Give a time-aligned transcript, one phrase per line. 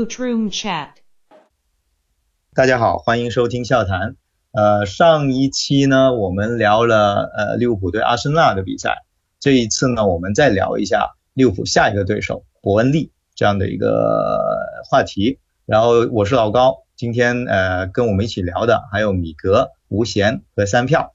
[0.00, 0.92] Boot Room Chat。
[2.54, 4.16] 大家好，欢迎收听笑谈。
[4.50, 9.04] 呃，上一期呢，我们聊了呃利物浦对阿森纳的比赛。
[9.40, 14.40] 这一次呢，我们再聊一下利物浦下一个对手伯恩利这样的一个
[14.88, 15.38] 话题。
[15.66, 21.14] 然后我是老高，今天呃跟我们一起聊的还有米格、吴贤和三票。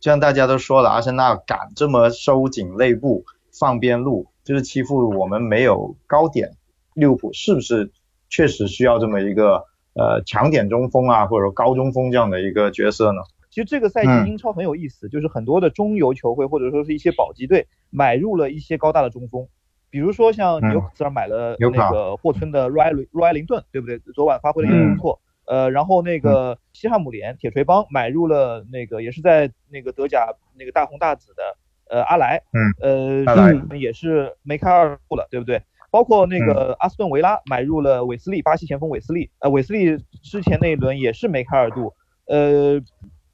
[0.00, 6.56] 就像大家都说了，阿森纳敢这么收紧内部、放边路，就是欺负我们没有高点。
[6.94, 7.92] 利物浦是不是
[8.28, 9.64] 确实需要这么一个？
[9.98, 13.22] 呃，强点中锋啊，或者说高中锋这样的一个角色呢？
[13.48, 19.48] 其实这个赛季英超很有意思，就是很多的中游球会或者说是一些保级队买入了一些高大的中锋，
[19.88, 23.98] 比如说像纽卡斯尔买了那个霍村的 Roy Roy 林顿，对不对？
[24.14, 25.18] 昨晚发挥的也不错。
[25.46, 31.42] 呃，然后那个西汉姆联铁锤帮买入了那个也是在那个德甲那个大红大紫的
[31.88, 32.42] 呃阿莱，
[32.82, 35.62] 嗯，呃，也是梅开二度了，对不对？
[35.96, 41.94] 包括那个阿斯顿维拉买入了韦斯利，巴西前锋韦斯利，呃，韦斯利之前那一轮也是梅开二度，
[42.26, 42.78] 呃，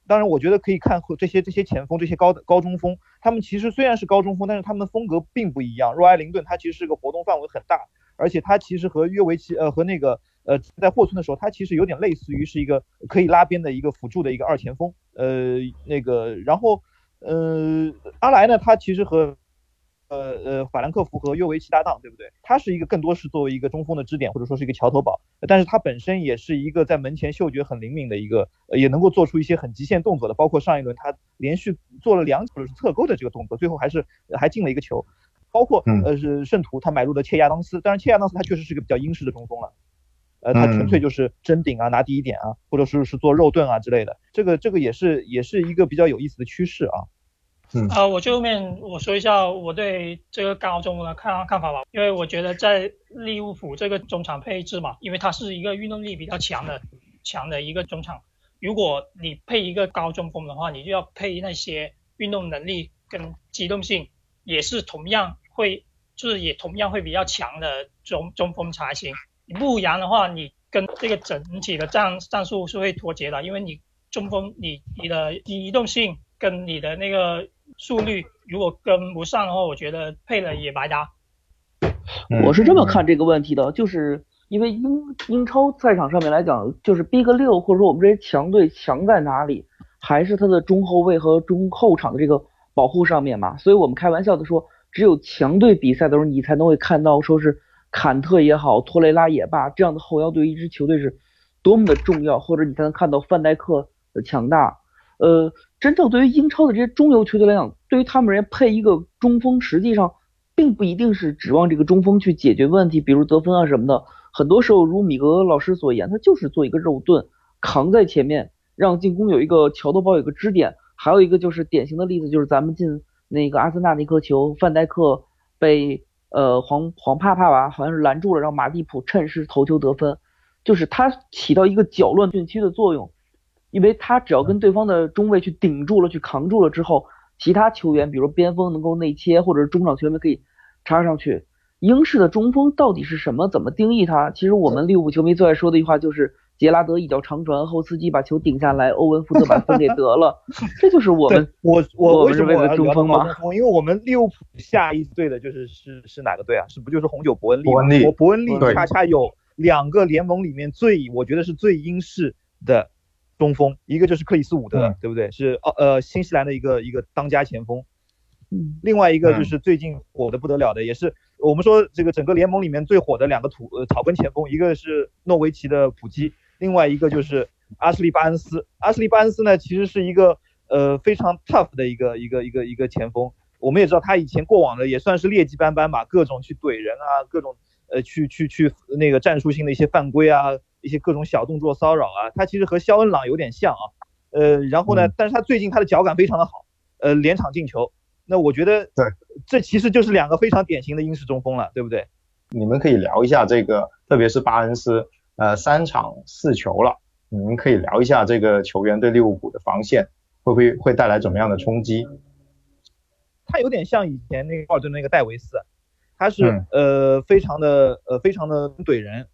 [0.06, 5.92] 当然我觉得可以看这些这些前锋，这些高高中锋，他们其实虽然是高中锋，但是他们的风格并不一样。
[5.92, 7.80] 若埃林顿他其实是个活动范围很大，
[8.14, 16.80] 而且他其实和约维奇，呃，和那个呃在霍村的时候，他其实有点类似于是一个可以拉边的一个辅助的一个二前锋，呃，那个然后
[17.18, 19.36] 呃阿莱呢，他其实和
[20.12, 22.30] 呃呃，法兰克福和约维奇搭档，对不对？
[22.42, 25.18] 他是一个更多是作为一个中锋的支点，或者说是一个桥头堡，
[25.48, 28.46] 但是他本身也是一个在门前嗅觉很灵敏的一个，
[28.76, 34.04] 也能够做出一些很极限动作的，包括上一轮他连续做了两球是侧勾的这个动作，最后还是
[34.38, 35.06] 还进了一个球。
[35.50, 39.72] 包括呃是圣徒他买入的切亚当斯，当然切亚当斯他确实是个比较英式的中锋了，
[40.40, 47.08] 呃他纯粹就是争顶啊，拿第一点啊，或者是是做肉盾啊之类的，这个这个也是也是一个比较有意思的趋势啊。
[47.90, 56.82] 啊，我就后面我说一下我对这个高中的看看法吧，因为我觉得在利物浦这个中场配置嘛，因为它是一个运动力比较强的
[57.24, 58.22] 强的一个中场，
[58.60, 64.08] 如果你配一个高中锋的话，你就要配那些运动能力跟机动性
[64.44, 69.14] 也是同样会，就是也同样会比较强的中中锋才行，
[69.58, 73.80] 不然的话，你跟这个整体的战战术是会脱节的，因为你
[74.10, 77.48] 中锋你你的移动性跟你的那个。
[77.82, 81.10] 速率如果跟不上的话，我觉得配了也白搭。
[82.44, 84.84] 我是这么看这个问题的，就是因为英
[85.26, 89.66] 英超赛场上面来讲，就是 Big 六或者说我们这些强队强在哪里，
[90.00, 92.40] 还是他的中后卫和中后场的这个
[92.72, 93.56] 保护上面嘛。
[93.56, 97.58] 所以我们开玩笑的说，只有强队比赛的时候，你才能会看到说是
[97.90, 101.18] 坎特也好，托雷拉也罢，这样的后腰对于一支球队是
[101.64, 104.78] 多么的重要，或者你才能看到范戴克的强大。
[105.22, 110.12] 呃，真正对于英超的这些中游球队来讲，对于他们而言，配一个中锋，实际上
[110.56, 114.02] 并不一定是指望这个中锋去解决问题，比如得分啊什么的。
[114.32, 117.24] 很多时候，如米格老师所言，他就是做一个肉盾，
[117.60, 120.74] 扛在前面，让进攻有一个桥头堡，有个支点。
[120.96, 122.88] 还有一个就是典型的例子，就是咱们进
[123.28, 125.22] 那个阿森纳那颗球，范戴克
[125.56, 130.18] 被呃黄黄帕帕吧，好像是拦住了，让马蒂普趁势头球得分，
[130.64, 133.08] 就是他起到一个搅乱禁区的作用。
[133.72, 137.06] 因为他只要跟对方的中卫去顶住了，去扛住了之后，
[137.38, 140.40] 其他球员，比如边锋能够内切，或者是中场球员可以
[140.84, 141.44] 插上去。
[141.80, 143.48] 英式的中锋到底是什么？
[143.48, 144.30] 怎么定义它？
[144.30, 150.44] 其实我们利物浦球迷最爱说的一句话就是杰拉德一脚长传，后司机把球顶下来，欧文负责把分给得了。
[150.78, 153.26] 这就是我们我我为什么要中锋吗？
[153.52, 156.64] 因为我们利物浦下一队的就是是是哪个队啊？
[156.68, 157.64] 是不就是红酒伯恩利？
[157.64, 162.91] 伯恩利，伯恩利恰恰有两个联盟里面最我觉得是最英式的。
[163.42, 165.28] 中锋一个就是克里斯伍德，对不对？
[165.32, 167.82] 是哦呃新西兰的一个一个当家前锋。
[168.52, 177.48] 嗯，另外一个就是最近火的不得了的，也是我们说这个整个联盟里面最火的两个土呃草根前锋，一个是诺维奇的普基，另外一个就是
[177.78, 178.64] 阿什利巴恩斯。
[178.78, 180.38] 阿什利巴恩斯呢，其实是一个
[180.68, 183.32] 呃非常 tough 的一个一个一个一个前锋。
[183.58, 187.56] 我们也知道他以前过往的也算是劣迹斑斑吧，各种去怼人啊，各种
[187.90, 190.50] 呃去去去那个战术性的一些犯规啊。
[190.82, 193.82] 一些各种小动作骚扰啊，他其实和肖恩朗有点像啊，
[194.30, 196.66] 呃，然后呢，但是他最近他的脚感非常的好，
[196.98, 197.92] 呃，连场进球，
[198.26, 199.06] 那我觉得对，
[199.46, 202.06] 这其实就是两个非常典型的英式中锋了，对不对？
[202.50, 210.08] 你们可以聊一下这个，特别是巴恩斯，呃，三场四球了，你们可以聊一下这个球员对利物浦的防线
[210.42, 212.04] 会不会会带来怎么样的冲击？
[213.46, 215.56] 他有点像以前那个奥尔顿那个戴维斯，
[216.18, 219.28] 他是呃非常的呃非常的怼人。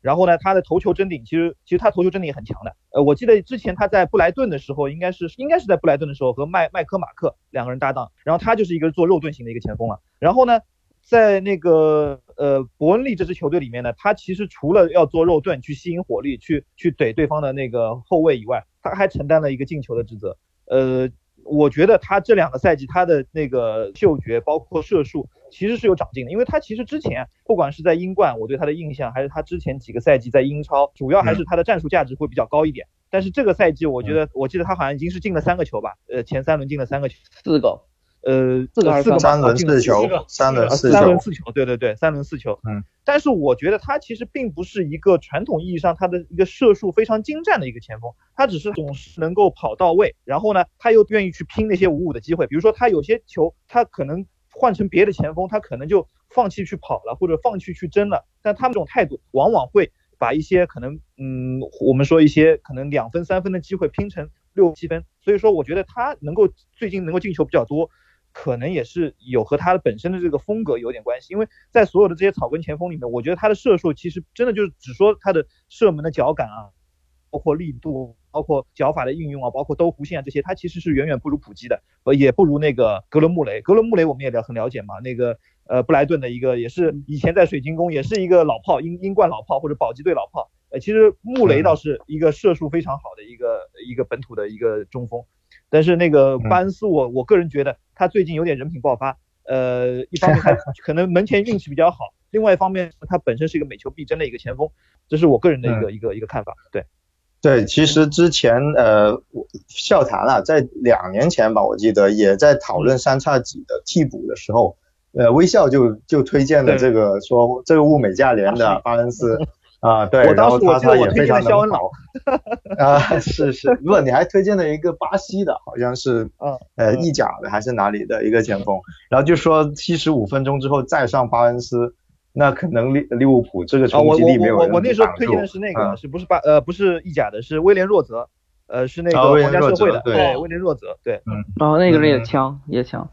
[0.00, 2.76] 然后呢，他的头球争顶，其实其实他头球争顶也很强的。
[2.90, 10.00] 呃，我记得之前他在布莱顿的时候，应该是应该是在布莱顿的时候和麦麦科马克两个人搭档，然后他就是一个做肉盾型的一个前锋了。
[10.18, 10.60] 然后呢，
[11.02, 20.36] 在那个呃伯恩利这支球队里面呢，他其实除了要做肉盾去吸引火力，去去怼对方的那个后卫以外，他还承担了一个进球的职责。
[20.66, 21.08] 呃，
[21.48, 32.86] 我觉得他这两个赛季他的那个嗅觉包括射术其实是有长进的，因为他其实之前不管是在英冠，我对他的印象还是他之前几个赛季在英超，主要还是他的战术价值会比较高一点。
[33.10, 37.80] 但是这个赛季我觉得，我记得他好像已经是进了三个球吧，呃，前三轮进了三个球，四个。
[38.28, 42.60] 呃，四个四个三轮四球，三轮四球，三轮四球，对对对，三轮四球。
[42.68, 67.88] 嗯，但是我觉得他其实并不是一个传统意义上他的一个射术非常精湛的一个前锋，他只是总是能够跑到位，然后呢，他又愿意去拼那些五五的机会，比如说他有些球，他可能换成别的前锋，他可能就放弃去跑了，或者放弃去争了，但他们这种态度往往会把一些可能，嗯，我们说一些可能两分三分的机会拼成六七分，所以说我觉得他能够最近能够进球比较多。
[68.40, 76.70] 可能也是有和他的本身的这个风格有点关系，因为在所有的这些草根前锋里面，我觉得他的射术其实真的就是只说他的射门的脚感啊，
[77.30, 83.60] 包括力度，包括脚法的运用啊，包括兜弧线啊这些，他其实是远远不如普基的，呃，也不如那个格伦穆雷。
[83.60, 85.36] 格伦穆雷我们也了很了解嘛，那个
[85.66, 90.48] 呃布莱顿的一个也是以前在水晶宫也是一个老炮，英英冠老炮或者保级队老炮。
[90.70, 95.24] 呃，其实穆雷倒是一个射术非常好的一个一个本土的一个中锋。
[95.70, 99.16] 但是那个巴恩斯，我我个人觉得他最近有点人品爆发。
[99.44, 100.54] 呃，一方面他
[100.84, 104.68] 可能门前运气比较好，另外一方面他本身是一个每球必争的一个前锋，
[105.08, 106.54] 这是我个人的一个一个一个看法。
[106.70, 106.84] 对，
[107.40, 114.76] 对，其实之前呃我笑谈啊，在两年前吧，我记得也在讨论三叉戟的替补的时候，
[115.12, 119.38] 呃，微笑就就推荐了这个说这个物美价廉的巴恩斯。
[119.80, 121.90] 啊，对，然后他他也非常能跑，
[122.78, 126.28] 啊，是是，不，你还推荐了一个巴西的，好像是，
[126.74, 131.94] 呃，意甲的还是哪里的一个前锋，然后就说七十五分钟之后再上巴恩斯，
[132.32, 138.28] 那可能利利物浦这个冲击力没有我我我那时候推荐的是那个，是不是巴呃不是意甲的，是威廉若泽，
[138.66, 143.08] 呃是那个皇家社会的，对，威廉若泽，对，嗯，然后那个人也强也强，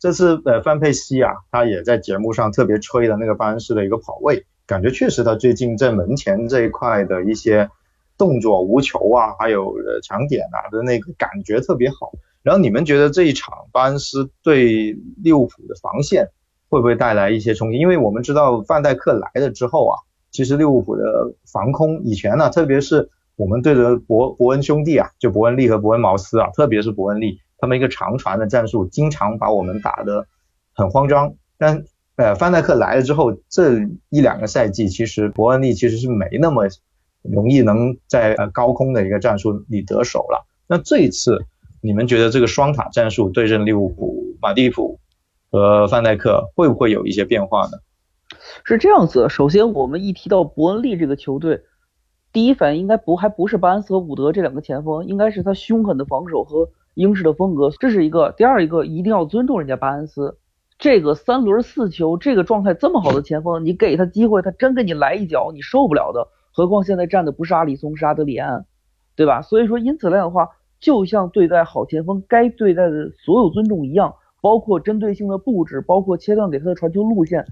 [0.00, 4.44] 这次呃范佩西啊，他也在节目上特别吹了那个巴恩斯的一个跑位。
[4.70, 7.68] 感觉确实，他最近在门前这一块的一些
[8.16, 12.12] 动作、无球啊，还有呃抢点啊的那个感觉特别好。
[12.44, 16.28] 然后你们觉得这一场巴恩斯对利物浦的防线
[16.68, 17.78] 会不会带来一些冲击？
[17.78, 19.98] 因为我们知道范戴克来了之后啊，
[20.30, 30.28] 其实利物浦的防空以前呢，特别是我们对着伯伯恩兄弟啊，就伯恩利和伯恩茅斯啊，特别是伯恩利，他们一个长传的战术，经常把我们打得
[30.74, 31.34] 很慌张。
[31.58, 31.82] 但
[32.20, 33.78] 呃，范戴克来了之后，这
[34.10, 36.68] 一两个赛季，其实伯恩利其实是没那么
[37.22, 40.46] 容易能在呃高空的一个战术里得手了。
[40.68, 41.46] 那这一次，
[41.80, 45.00] 你们觉得这个双塔战术对阵利物浦，马蒂普
[45.50, 47.78] 和范戴克会不会有一些变化呢？
[48.64, 51.62] 是这样子，首先我们一提到伯恩利这个球队，
[52.34, 58.34] 第一反应应该不还不是巴恩斯和伍德这两个前锋，应该是他凶狠的防守和英式的风格，这是一个。
[58.36, 60.36] 第二一个，一定要尊重人家巴恩斯。
[60.80, 66.26] 这个三轮四球，这个状态这么好的前锋，你给他机会，他真给你来一脚，你受不了的。
[66.52, 68.64] 何况现在站的不是阿里松，是阿德里安，
[69.14, 69.42] 对吧？
[69.42, 70.48] 所以说，因此来讲的话，
[70.80, 77.44] 就像对待好前锋该对待的所有尊重一样，包括针对性的布置，包括切断给他的传球路线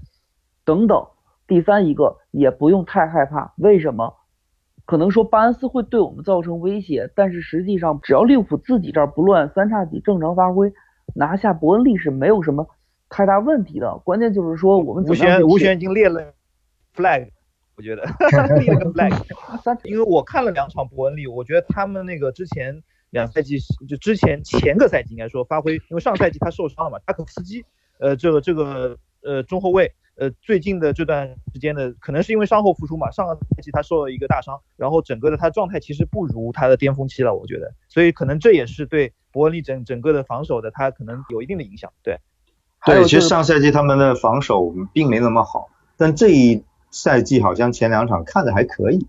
[0.65, 1.05] 等等。
[1.45, 4.15] 第三一个，也不用太害怕，为什么？
[4.87, 10.73] 可能说巴恩斯会对我们造成威胁，但是实际上，只要利物浦自己这儿不乱，三叉戟正常发挥，
[11.13, 12.67] 拿下伯恩利是没有什么。
[13.09, 16.33] 太大问题的，关键就是说我们吴璇吴璇已经列了
[16.95, 17.29] flag，
[17.75, 18.03] 我觉得
[18.59, 19.11] 立了个 flag，
[19.83, 27.65] 因为我看了两场伯恩利，我觉得他们那个之前两赛季就之前前个赛季应该说发挥，因为上赛季他受伤了嘛，塔可夫斯基，
[27.99, 42.19] 呃这个这个呃中后卫，呃最近的这段时间的可能是因为伤后复出嘛，上个赛季他受了一个大伤，然后整个的他状态其实不如他的巅峰期了，我觉得，所以可能这也是对伯恩利整整个的防守的他可能有一定的影响，对。
[42.85, 45.67] 对，其实上赛季他们的防守并没那么好，
[45.97, 49.05] 但这一赛季好像前两场看着还可以。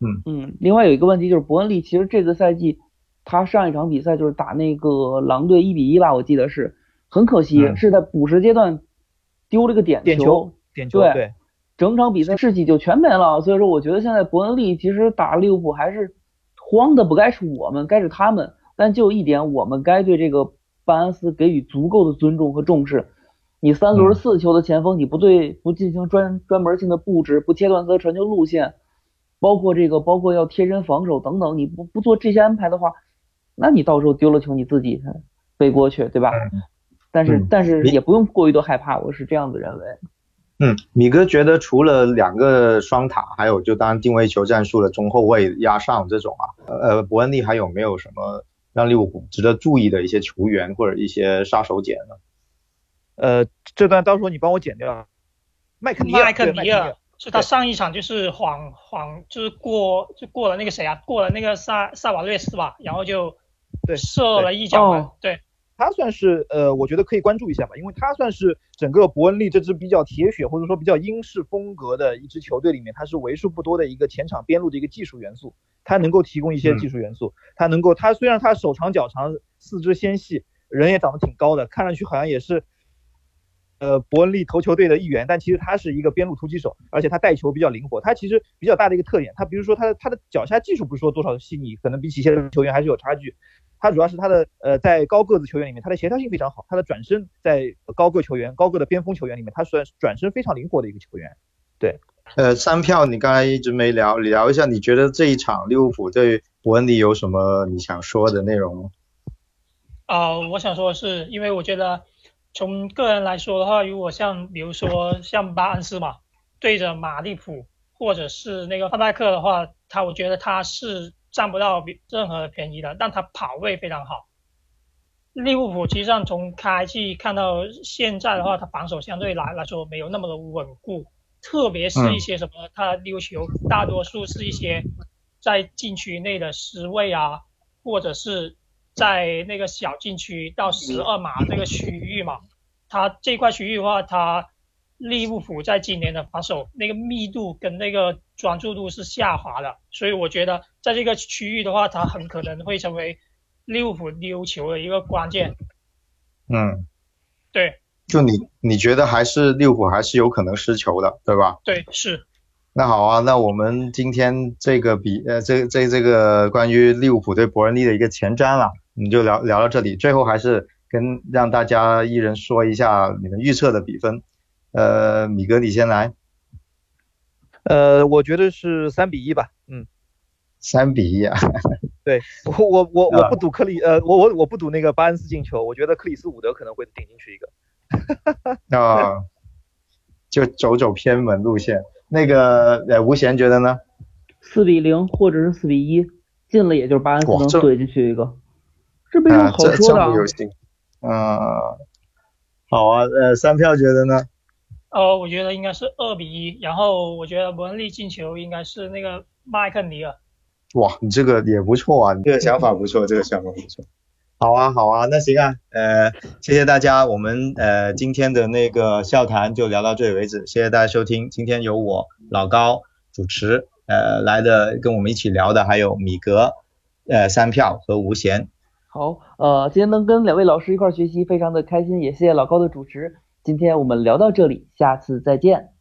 [0.00, 2.78] 嗯嗯，另外有一个问题就是伯恩利，其实这个赛季
[3.24, 6.76] 他上一场比赛就是打那个狼队一比一吧，我记得是
[7.08, 8.80] 很可惜是在补时阶段
[9.48, 11.32] 丢了个点球，点球对，
[11.78, 13.40] 整场比赛士气就全没了。
[13.40, 16.14] 所以说我觉得现在伯恩利其实打利物浦还是
[16.60, 18.52] 慌的不该是我们，该是他们。
[18.76, 20.52] 但就一点，我们该对这个。
[20.86, 23.08] 巴恩斯给予足够的尊重和重视，
[23.60, 28.74] 你三轮四球的前锋，你不对不进行专专门性的布置，不切断他的传球路线，
[29.40, 32.92] 包括这个包括要贴身防守等等，你不不做这些安排的话，
[33.54, 35.02] 那你到时候丢了球你自己
[35.58, 36.30] 背锅去，对吧？
[37.10, 39.84] 但是但是也不用过于的害怕，我是这样子认为。
[40.58, 48.44] 嗯，米哥觉得除了两个双塔，还有就当定位球战术的中后卫压上这种啊，呃，伯恩利还有没有什么
[48.76, 52.16] 让利物浦值得注意的一些球员或者一些杀手锏呢？
[53.14, 55.08] 呃，这段到时候你帮我剪掉。
[55.78, 63.38] 麦克尼尔，麦克尼尔是他上一场就是晃晃，就是过就过了那个谁啊，过了那个萨萨瓦略斯吧，然后就
[63.96, 65.40] 射了一脚，对。
[65.78, 75.54] 他算是呃，我觉得可以关注一下吧，因为他算是整个伯恩利这支比较铁血或者说比较英式风格的一支球队里面，他是为数不多的一个前场边路的一个技术元素，
[75.84, 82.64] 他能够提供一些技术元素，他能够他虽然他手长脚长，四肢纤细，人也长得挺高的，看上去好像也是
[83.78, 93.34] 呃伯恩利头球队的一员，但其实他是一个边路突击手，而且他带球比较灵活，他其实比较大的一个特点，他比如说他的他的脚下技术不是说多少细腻，可能比起一些球员还是有差距。
[93.86, 101.36] 他主要是他的呃，在高个子球员里面，他的协调性非常好，他的转身在高个球员、高个的边锋球员里面，他算转身非常灵活的一个球员。
[101.78, 102.00] 对，
[102.34, 108.90] 呃，三票你刚才一直没聊，聊一下，你觉得这一场利物浦对伯恩利有什么你想说的内容吗？
[110.06, 112.02] 啊，我想说的是，因为我觉得
[112.54, 116.16] 从个人来说的话，如果像比如说像巴恩斯嘛，
[116.58, 121.12] 对着马利普或者是那个范戴克的话，他我觉得他是。
[121.36, 124.26] 占不到比任何便宜的，但他跑位非常好。
[125.34, 131.04] 利物浦其实上从开季看到现在的话，他防守相对来来说没有那么的稳固，
[131.42, 134.82] 特别是一些什么，他丢球大多数是一些
[135.38, 137.42] 在禁区内的失位啊，
[137.84, 138.56] 或者是
[138.94, 142.38] 在那个小禁区到十二码这个区域嘛，
[142.88, 144.48] 他这块区域的话，他。
[144.98, 153.18] 利物浦在今年的防守那个密度跟那个专注度是下滑的，所以我觉得在这个区域的话，他很可能会成为
[153.64, 155.56] 利物浦丢球的一个关键。
[156.48, 156.86] 嗯，
[157.50, 157.80] 对。
[158.06, 161.56] 就你你觉得还是利物浦还是有可能失球的，对吧？
[161.64, 162.24] 对，是。
[162.72, 169.96] 那好啊，那我们今天这个比呃这这这个关于利物浦对伯恩利的一个前瞻了，我们就聊聊到这里。
[169.96, 174.22] 最后还是跟让大家一人说一下你们预测的比分。
[174.70, 176.12] 呃，米哥，你先来。
[177.64, 179.48] 呃，我觉得是三比一吧。
[179.66, 179.84] 嗯，
[180.70, 181.38] 三比一啊。
[182.02, 182.20] 对，
[182.58, 187.48] 我我我我不赌克里，呃，我我我不赌那个巴恩斯进球，我觉得克里斯伍德可能会顶进去一个。
[188.76, 189.22] 啊，
[190.28, 191.82] 就走走偏门路线。
[192.08, 193.78] 那个呃，吴贤觉得呢？
[194.40, 196.06] 四比零或者是四比一，
[196.48, 198.36] 进了也就是巴恩斯能怼进去一个，
[199.10, 200.04] 这没什么好说的。
[201.00, 201.10] 嗯，
[202.68, 204.22] 好啊，呃，三票觉得呢？
[204.90, 210.14] 呃，我觉得应该是二比一，然后我觉得伯恩利进球应该是那个麦克尼尔。
[210.74, 213.84] 哇，你这个也不错啊，你这个想法不错，这个想法不错。
[214.38, 216.10] 好啊，好啊，那行啊，呃，
[216.42, 221.30] 谢谢大家，我们呃今天的那个笑谈就聊到这里为止，谢谢大家收听。
[221.30, 222.82] 今天由我老高
[223.12, 226.52] 主持，呃来的跟我们一起聊的还有米格，
[227.08, 228.48] 呃三票和吴贤。
[228.88, 233.14] 好，呃今天能跟两位老师一块学习，非常的开心，也谢谢老高的主持。
[233.42, 235.75] 今天我们聊到这里，下次再见。